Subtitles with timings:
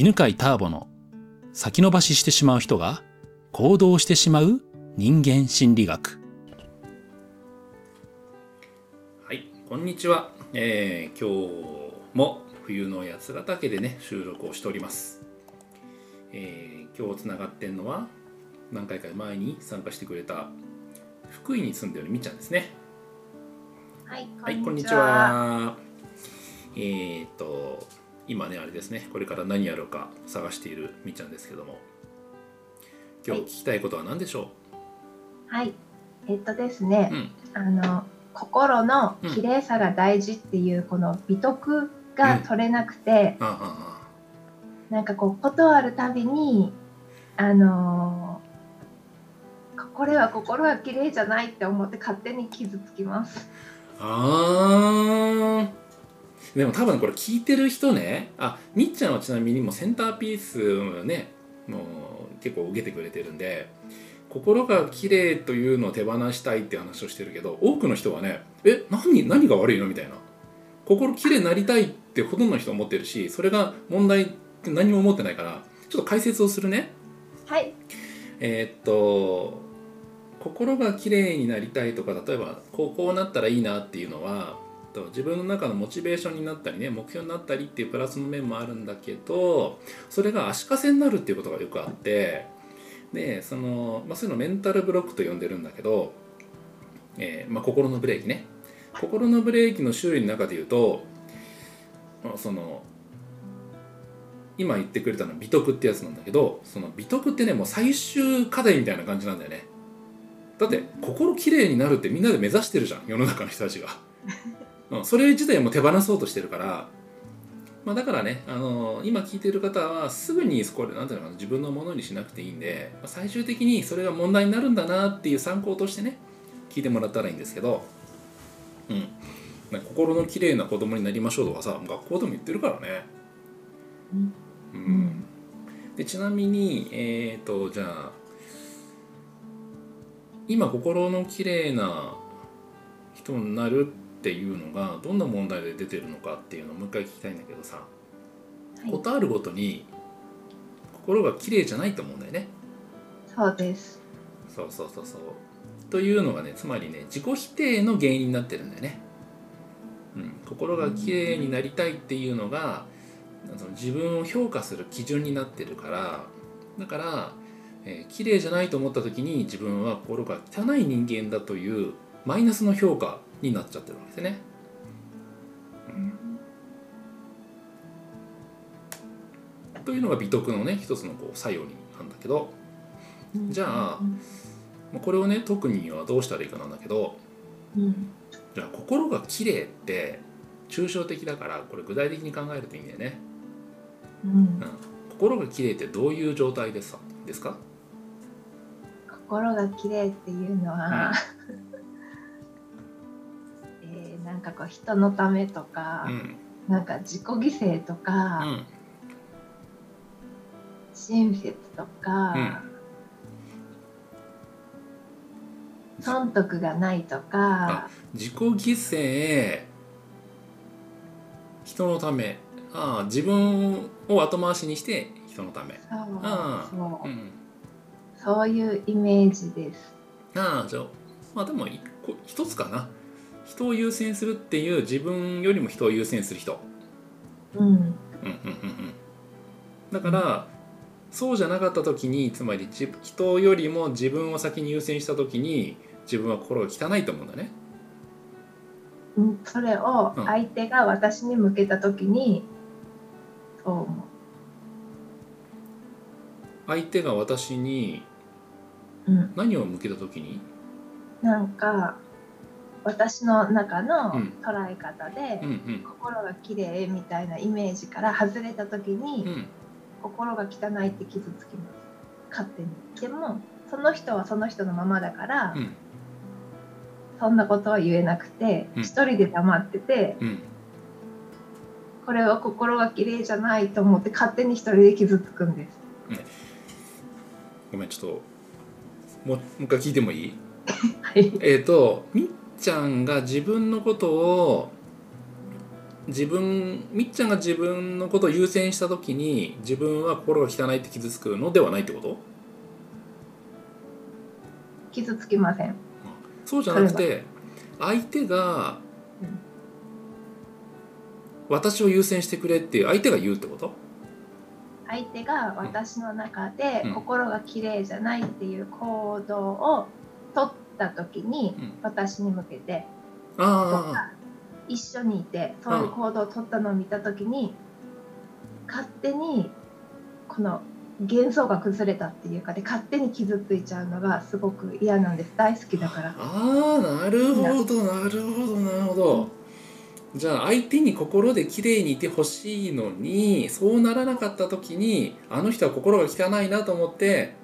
[0.00, 0.86] 犬飼ターボの
[1.52, 3.02] 先延ばししてしまう人が
[3.50, 4.62] 行動してしまう
[4.96, 6.20] 人間心理学。
[9.24, 15.20] はいこんにちは、えー、今日も冬の八ヶ岳でね収録をしております、
[16.32, 18.06] えー、今日つながってんのは
[18.70, 20.48] 何回か前に参加してくれた
[21.28, 22.70] 福井に住んでるみっちゃんですね。
[24.04, 25.76] はい、はい、こんにちは。
[26.76, 27.84] えー、っと
[28.28, 29.08] 今ねあれですね。
[29.12, 31.78] これから何やろうか探しているみっちゃんですけども。
[33.26, 34.52] 今日聞きたいことは何でしょ
[35.50, 35.54] う？
[35.54, 35.74] はい、
[36.28, 43.58] えっとですね、うん、あの心の綺麗さが大事っていうこの美徳が取れなくて、うん、
[44.90, 46.72] なんかこうことあるたびに
[47.36, 48.40] あの
[49.94, 53.50] これは心は綺麗じゃないって思って勝手に傷つきます。
[54.00, 55.87] ああ
[56.54, 61.28] でも多分これ聞いてる人ねあみっちゃんはちなみにもセンターピースね
[61.66, 63.68] もう結構受けてくれてるんで
[64.28, 70.16] 心が綺麗というのを手放したいって話をしてるけど多くの人はねえ何何が悪いのみたいな。
[70.88, 74.26] 心綺麗になりたいってほとんどの人は思ってるしそれが問題っ
[74.62, 76.90] て何も思ってないからちょっと解説をするね。
[77.46, 77.74] はい。
[78.40, 79.60] えー、っと
[80.40, 84.58] 心が綺麗になりたいとか例えばこうこうなったらいいなっていうのは
[84.92, 92.46] と自分の中のモチベーションになったりね目標になったりっていうプラスの面もあるんだけどそれが足かせになるっていうことがよくあって
[93.12, 96.12] でその、まあ、そういうのメンタルブロックと呼んでるんだけど、
[97.16, 98.44] えーまあ、心のブレーキね。
[99.00, 101.04] 心のブレーキの種類の中で言うと
[102.36, 102.82] その
[104.56, 109.67] 今言ってくれたのは美徳ってやつなんだけどその美徳ってねもう最終課題みたいな感じなんだよね。
[110.58, 113.88] だって心きれいになるってみんなで目指してるじゃん世の中の人たちが。
[114.90, 116.88] うん、それ自体も手放そうとしてるから、
[117.84, 126.18] まあ、だからね、あのー、今聞いてる方はすぐにこれなんていうのかな自分のものにしなくていいんで、まあ、最終的にそれが問題になるんだなっていう参考としてね
[126.70, 127.82] 聞いてもらったらいいんですけど、
[128.88, 129.08] うん、
[129.70, 133.06] まあ、心の綺麗な子供になりましょうとかさ学校でも言ってるからね。
[134.12, 134.32] うん、
[134.72, 135.24] うん、
[135.96, 138.12] でちなみにえっ、ー、とじゃあ
[140.48, 142.16] 今心の綺麗な
[143.14, 143.86] 人になる
[144.18, 147.82] っていうのがどんな問題で出てるのかっていうのをもう一回聞きたいんだけどさ、は
[148.88, 149.84] い、ことあるごとに
[150.92, 152.48] 心が綺麗じゃないと思うんだよね。
[153.34, 154.00] そうです。
[154.48, 155.20] そうそうそうそう。
[155.90, 158.98] というのがねつまりね自己否定の原因になってるんだよね。
[160.16, 162.86] うん、心が綺麗になりたいっていうのが、
[163.56, 166.24] その自分を評価する基準になってるから。
[166.78, 167.32] だから、
[167.90, 171.94] えー、綺麗じゃないと思った時に自分は心が汚い人間だという
[172.26, 174.36] マイナスの評価になっちゃってるわけですね。
[175.88, 175.92] う
[179.80, 182.52] ん、というのが美徳のね一つのこう作用になんだけど
[183.48, 184.00] じゃあ
[185.00, 187.16] これをね特にはどうしたらいいかなんだけど、
[187.74, 188.10] うん、
[188.54, 190.20] じゃあ心が綺麗って
[190.68, 193.18] 抽象的だからこれ具体的に考えるといいんだよね。
[194.24, 194.62] うん、うん、
[195.08, 196.98] 心が綺麗ってどういう状態ですか？
[197.24, 197.56] ですか？
[199.28, 201.12] 心が綺麗っていうのは、
[204.24, 206.36] なんかこう人のためとか、うん、
[206.68, 208.66] なんか自己犠牲とか、うん、
[210.94, 212.32] 親切とか、
[215.98, 219.62] うん、損得がないとか自己犠牲
[221.64, 222.38] 人のため。
[222.74, 225.80] ああ自分を後回しにして人のため。
[225.88, 226.08] そう
[226.70, 227.37] そう、うん、
[228.22, 229.94] そういうイメージです。
[230.34, 230.86] ああじゃあ
[231.34, 231.66] まあでも
[232.26, 232.88] 一つかな。
[233.44, 236.60] 人を優先するっていう自分よりも人を優先する人、
[237.54, 238.92] うん、うんうんうんうん。
[239.90, 240.46] だから
[241.10, 247.50] そうじゃなかった時につまり人よりも自分を先に優先した時に自分は心が汚いと思うんだね。
[249.16, 252.44] うん、それを相手が私に向けた時に、
[253.64, 253.86] そう思う。
[256.68, 258.02] 相手が私に
[259.34, 260.38] 何を向けた時に、
[261.22, 261.96] うん、なんか
[262.84, 264.12] 私の中の
[264.42, 269.46] 捉え方で、うんうん、心が綺麗みたいなイメージから外れた時に、うん、
[270.02, 271.78] 心が汚いって傷つきます。
[272.30, 272.68] 勝手に。
[273.00, 275.74] でもその人はその人のままだから、うん、
[277.18, 280.16] そんなことは言えなくて、うん、一人で黙ってて、
[282.04, 285.78] これは心が綺麗じゃないと思って勝手に一人で傷つくんです、
[287.70, 288.22] ごめんちょっと
[289.24, 290.34] もうもう一回聞いてもいい？
[291.02, 292.24] はい、えっ、ー、とみっ
[292.58, 294.70] ちゃんが自分のことを
[296.06, 302.16] 自分みっちゃんが自分のことを優先した時に自分は心が汚いって傷つくのではないってこと？
[304.90, 305.74] 傷つきません。
[306.46, 307.24] そうじゃなくて
[307.78, 308.78] 相手が、
[311.48, 313.72] 私を優先してくれっていう相手が言うってこと？
[314.88, 319.86] 相手が私の中で心が綺麗じゃないっていう行動を
[320.34, 322.86] 取った時に私に向けて
[323.36, 324.12] とか
[324.68, 327.54] 一緒にいてそういう行動を取ったのを見た時に
[328.66, 329.50] 勝手に
[330.28, 330.62] この
[331.00, 335.32] 幻想が崩れたっていうかで勝手に傷ついちゃうのがすごく嫌なんです。
[335.36, 336.14] 大好きだから。
[336.18, 339.37] ああなるほどなるほどなるほど
[340.16, 347.34] じゃあ相手に心で綺麗にいてほしいのにそうならなかった時にあの人は心が汚いなと思って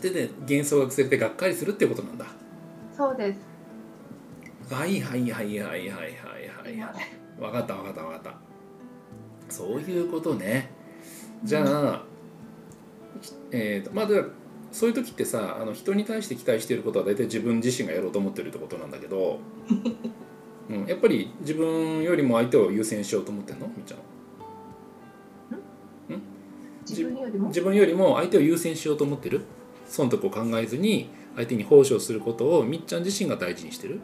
[0.00, 2.26] 手で幻想が崩れてがっかりするっていうことなんだ。
[2.96, 3.40] そうです。
[4.70, 6.06] はいはいはいはいはいは
[6.68, 6.94] いはい。
[7.38, 8.34] 分かった分かった分かった。
[9.48, 10.70] そういうことね。
[11.44, 12.02] じゃあ、
[13.50, 14.08] えーと、まあ
[14.72, 19.38] そういう時ってさあの人に対して期待していることは大体自分自身がやろうと思ってるってことなんだけど、
[20.68, 23.68] うん、やっぱり自分よりも相手を優先しようと思ってんの？
[23.76, 24.00] みちゃん。
[26.88, 27.48] 自分よりも？
[27.48, 29.42] 自分よりも相手を優先しようと思ってる？
[29.86, 34.00] 損得を考えずに相手に奉仕をすることをみっちゃん自身が大事にしてる？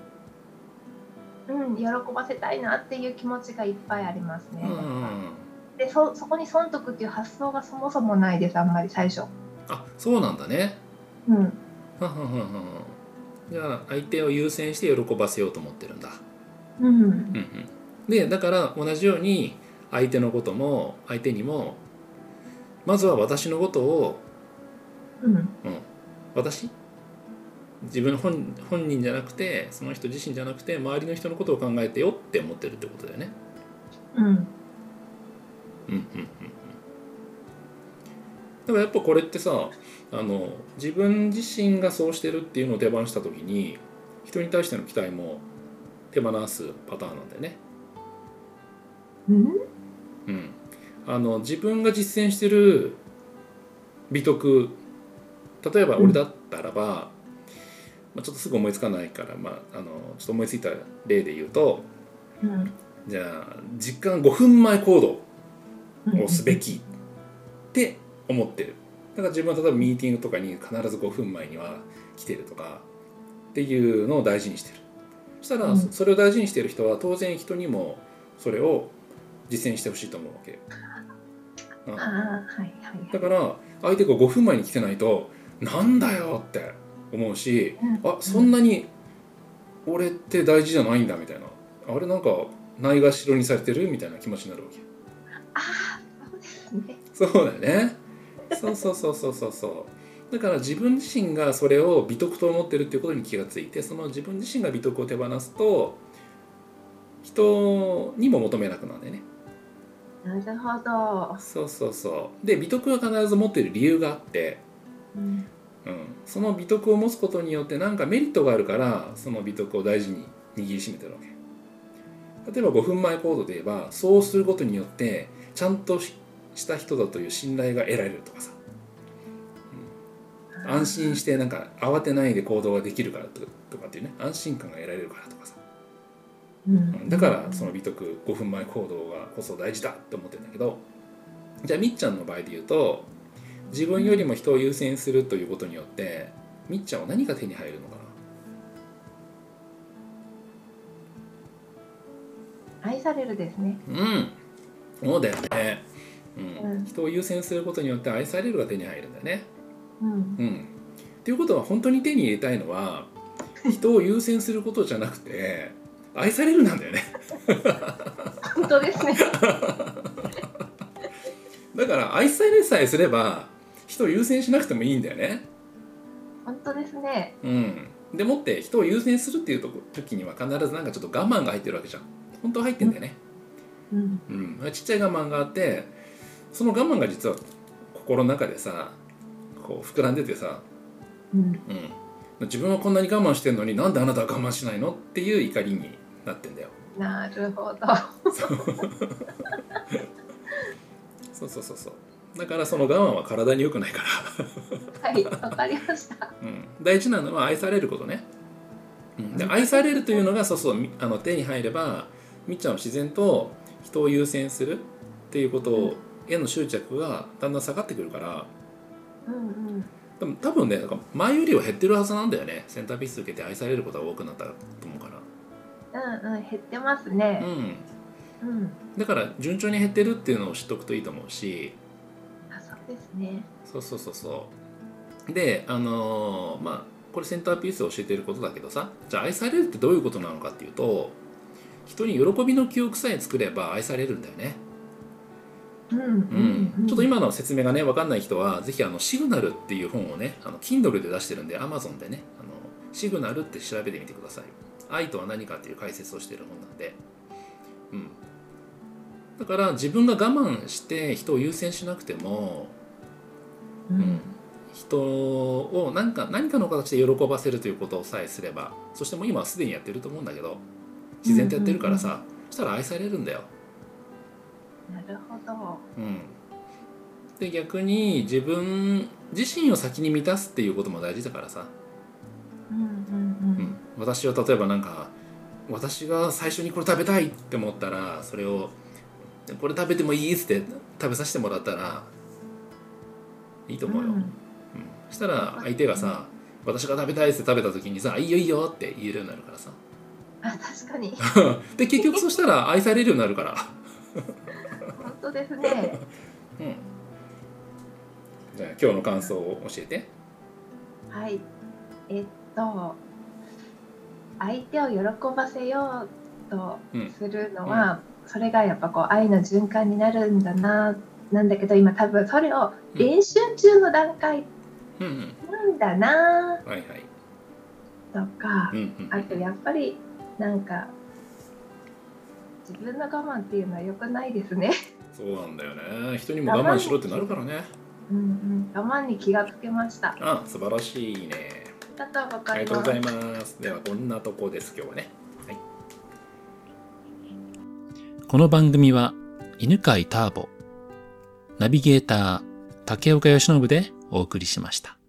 [1.49, 5.31] うん喜ばせたいなっていう気持ちがいっぱいありますね、うん
[5.79, 9.23] でそそこに損得っていう発想がそもそもないですあんまり最初。
[9.69, 10.77] あそうなんだね。
[11.27, 11.37] うん。
[11.99, 12.63] はははは
[13.51, 16.11] じゃあ相手を優先して喜ばせようと思ってるんだ
[16.81, 17.03] うん、うん。
[17.03, 17.47] うん、
[18.09, 19.57] でだから同じように
[19.91, 21.75] 相手のことも相手にも
[22.87, 24.19] まずは私のことを、
[25.23, 25.49] うん、うん、
[26.35, 26.71] 私？
[27.85, 33.29] 自分本本人じゃなくてその人自身じゃなくて周りの人のことを考えてよって思ってるってことだよね。
[34.17, 34.25] うん。
[34.25, 34.39] うんうん
[35.89, 36.07] うん
[38.67, 39.71] だからやっぱこれってさ
[40.13, 43.77] あの自分自身がそうしてるっていうのを手放した時に
[44.25, 45.39] 人に対しての期待も
[46.13, 47.57] 手放すパターンなんだよね。
[49.29, 49.37] うん、
[50.27, 50.51] うん、
[51.07, 52.93] あの自分が実践してる
[54.11, 54.69] 美徳
[55.73, 57.03] 例えば俺だったらば、うん、ま
[58.19, 59.85] あ、ちょっとすぐ思いつかないから、まあ、あの
[60.19, 60.71] ちょっと思いついた
[61.07, 61.83] 例で言うと、
[62.43, 62.71] うん、
[63.07, 66.81] じゃあ時間5分前行動をすべきっ
[67.73, 67.97] て
[68.29, 68.75] 思ってる。
[69.15, 71.81] だから自分は例えばミーティングとかに必ず5分前には
[72.17, 72.81] 来てるとか
[73.51, 74.82] っていうのを大事にしてる
[75.43, 77.99] そしたらそれを大事にしてる人は当然人にも
[78.39, 78.91] それを
[79.49, 80.59] 実践してほしいと思うわけ、
[81.87, 85.31] うん、はいはい、だから相手が5分前に来てないと
[85.61, 86.73] なんだよって
[87.13, 88.87] 思うし、うん、あそんなに
[89.87, 91.47] 俺って大事じゃないんだみたいな。
[91.89, 92.47] あれなんか
[92.79, 94.79] ないがしろにされてるみたいな気持ちになるわけ。
[95.55, 95.61] あ
[96.31, 96.97] そうですね。
[97.13, 97.97] そうだよね。
[98.61, 100.02] そうそうそうそうそうそう
[100.33, 105.99] だから自分自身がそれを美徳と思ってるっていうことに気がついてその自分自身が美徳を手放すと
[107.23, 109.23] 人にも求めなくなるんだよね。
[110.25, 111.37] なるほど。
[111.39, 112.47] そうそうそう。
[112.47, 114.59] で美徳は必ず持ってる理由があって、
[115.15, 115.23] うん、
[115.85, 120.25] うん、その美徳を持つことによって何かメリットがあるからその美徳を大事に
[120.57, 122.53] 握りしめてるわけ。
[122.53, 126.15] 例えば5分前コードで言えばそうすることによってちゃんとし
[126.67, 128.62] た人だという信頼が得られるとかさ、うん、
[130.67, 135.55] 安心してなんか慌てないで行動ができるからとかっていうね安心感が得られるからとかさ、
[136.69, 140.79] うん、だからその美徳5分前行動がこそ大事だって思ってるんだけど
[141.65, 143.05] じゃあみっちゃんの場合で言うと
[143.71, 146.29] 自分よりも人を優先するということによって
[146.69, 147.97] みっちゃんは何が手に入るのか
[152.85, 152.91] な？
[152.91, 153.79] 愛されるですね。
[153.89, 154.29] うん。
[155.03, 155.83] そうだよね、
[156.37, 159.43] うん、うん、人を優先することによって愛されるが手に入るんだよね。
[160.03, 160.67] うん、うん、
[161.21, 163.07] っていうことは本当に手に入れたいのは
[163.71, 165.71] 人を優先することじゃなくて
[166.15, 167.03] 愛されるなんだよね。
[168.55, 169.17] 本当ですね
[171.75, 173.47] だから愛されさえすれば
[173.87, 175.47] 人を優先しなくてもいいんだよね。
[176.45, 177.35] 本当ですね。
[177.43, 177.89] うん。
[178.15, 182.03] でもって人を優先するっていう時には必ずなんかちょっと我慢が入ってるわけじゃん。
[182.43, 183.15] 本当は入ってんだよね。
[183.93, 185.85] うんうん、うん、ちっちゃい我慢があって
[186.53, 187.37] その我慢が実は
[187.95, 188.93] 心の中でさ
[189.63, 190.61] こう膨らんでてさ、
[191.35, 191.59] うん、うん、
[192.43, 194.91] 自分はこんなに我慢してんのになんであなたは我慢しないの？
[194.93, 196.69] っていう怒りになってんだよ。
[196.99, 197.79] なるほど。
[198.33, 198.59] そう。
[201.49, 204.03] そうそうそうだからその我慢は体に良くないか
[205.03, 205.11] ら。
[205.11, 208.25] はいわかりました、うん、大事なのは愛されることね、
[209.19, 212.07] うん、で愛されるというのがそうそうあの手に入れば
[212.47, 213.51] みっちゃんは自然と
[213.83, 214.79] 人を優先するっ
[215.31, 215.95] ていうこと
[216.29, 218.47] への執着がだんだん下がってくるから、
[220.19, 220.81] でも多分ね
[221.15, 222.65] 前よりは減ってるはずなんだよね。
[222.69, 224.53] センターピース受けて愛されることが多くなったと
[224.85, 226.23] 思うから。
[226.25, 227.43] うんうん減ってますね。
[228.43, 231.73] うん、うん、だから順調に減ってるっていうのを知っとくといいと思うし。
[232.51, 233.43] あそうですね。
[233.65, 234.49] そうそうそうそ
[235.29, 235.33] う。
[235.33, 238.91] であのー、まあこれセンターピースを教えてることだけどさ。
[239.09, 241.11] じゃあ愛されるってどういうことなのかっていうと
[241.85, 244.55] 人に喜びの記憶さえ作れば愛されるんだよね。
[245.97, 252.49] うん、ちょっと今の説明がね分かんない人はぜひあのシグナルっていう本をねあの Kindle で出してるんで Amazon でねあの
[252.93, 254.45] シグナルって調べてみてください。
[254.91, 256.95] 愛とは何かっていう解説をしてる本なんで。
[257.93, 258.09] うん。
[259.39, 262.69] だから自分が我慢して人を優先しなくても、
[263.91, 264.21] うん、
[264.73, 270.59] 人を何か何かの形で喜ばせるということさえすればそしてもう今はすでにやってると思うんだけど
[271.25, 273.43] 自然とやってるからさ、そしたら愛されるんだよ。
[274.91, 275.79] なるほど。
[275.99, 276.21] うん、
[277.39, 281.67] で逆に自分自身を先に満たすっていうことも大事だからさ。
[282.71, 282.97] うんうんうん。
[283.59, 285.09] うん、私は例えばなんか
[285.71, 288.71] 私が最初にこれ食べたいって思ったらそれを
[289.61, 290.63] これ食べてもいいって
[291.01, 292.03] 食べさせてもらったら
[293.69, 294.09] いいと思うよ。
[294.09, 294.33] うん。
[295.11, 296.27] そしたら相手がさ
[296.65, 299.71] 「私が食べたい」って食べた時にさ「いいよいいよ」って言えるようになるからさ。
[300.45, 301.15] あ確かに。
[301.77, 303.55] で結局そしたら愛されるようになるから。
[304.15, 304.25] 本
[305.33, 305.99] 当ですね。
[306.61, 306.77] う ん
[308.57, 310.09] じゃあ今日の感想を教えて。
[311.11, 311.41] はい。
[312.09, 312.25] えっ
[312.55, 312.95] と
[314.39, 316.79] 相手を喜ばせようと
[317.17, 317.91] するのは、うん。
[317.91, 320.97] うん、それがやっぱこう愛の循環になるんだな
[321.31, 324.45] なんだけど今多分それを練習中の段階
[325.01, 326.83] なんだな、はいはい、
[328.13, 329.97] とか、うんうん、あとやっぱり
[330.39, 330.89] なんか
[332.69, 334.73] 自分の我慢っていうのはよくないですね
[335.17, 336.19] そうなんだよね。
[336.19, 337.65] 人にも我慢しろってなるからね。
[338.11, 338.71] うんうん。
[338.75, 340.17] 我慢に気がつけました。
[340.21, 341.63] あ素晴らしいね。
[341.99, 343.13] ありがとうございます。
[343.13, 343.63] ありがとうございます。
[343.63, 345.09] ではこんなとこです今日はね、
[345.47, 345.57] はい、
[348.27, 349.13] この番組は
[349.59, 350.49] 犬飼ターボ
[351.59, 352.43] ナビゲーター
[352.87, 355.02] 竹岡由伸でお送りしました。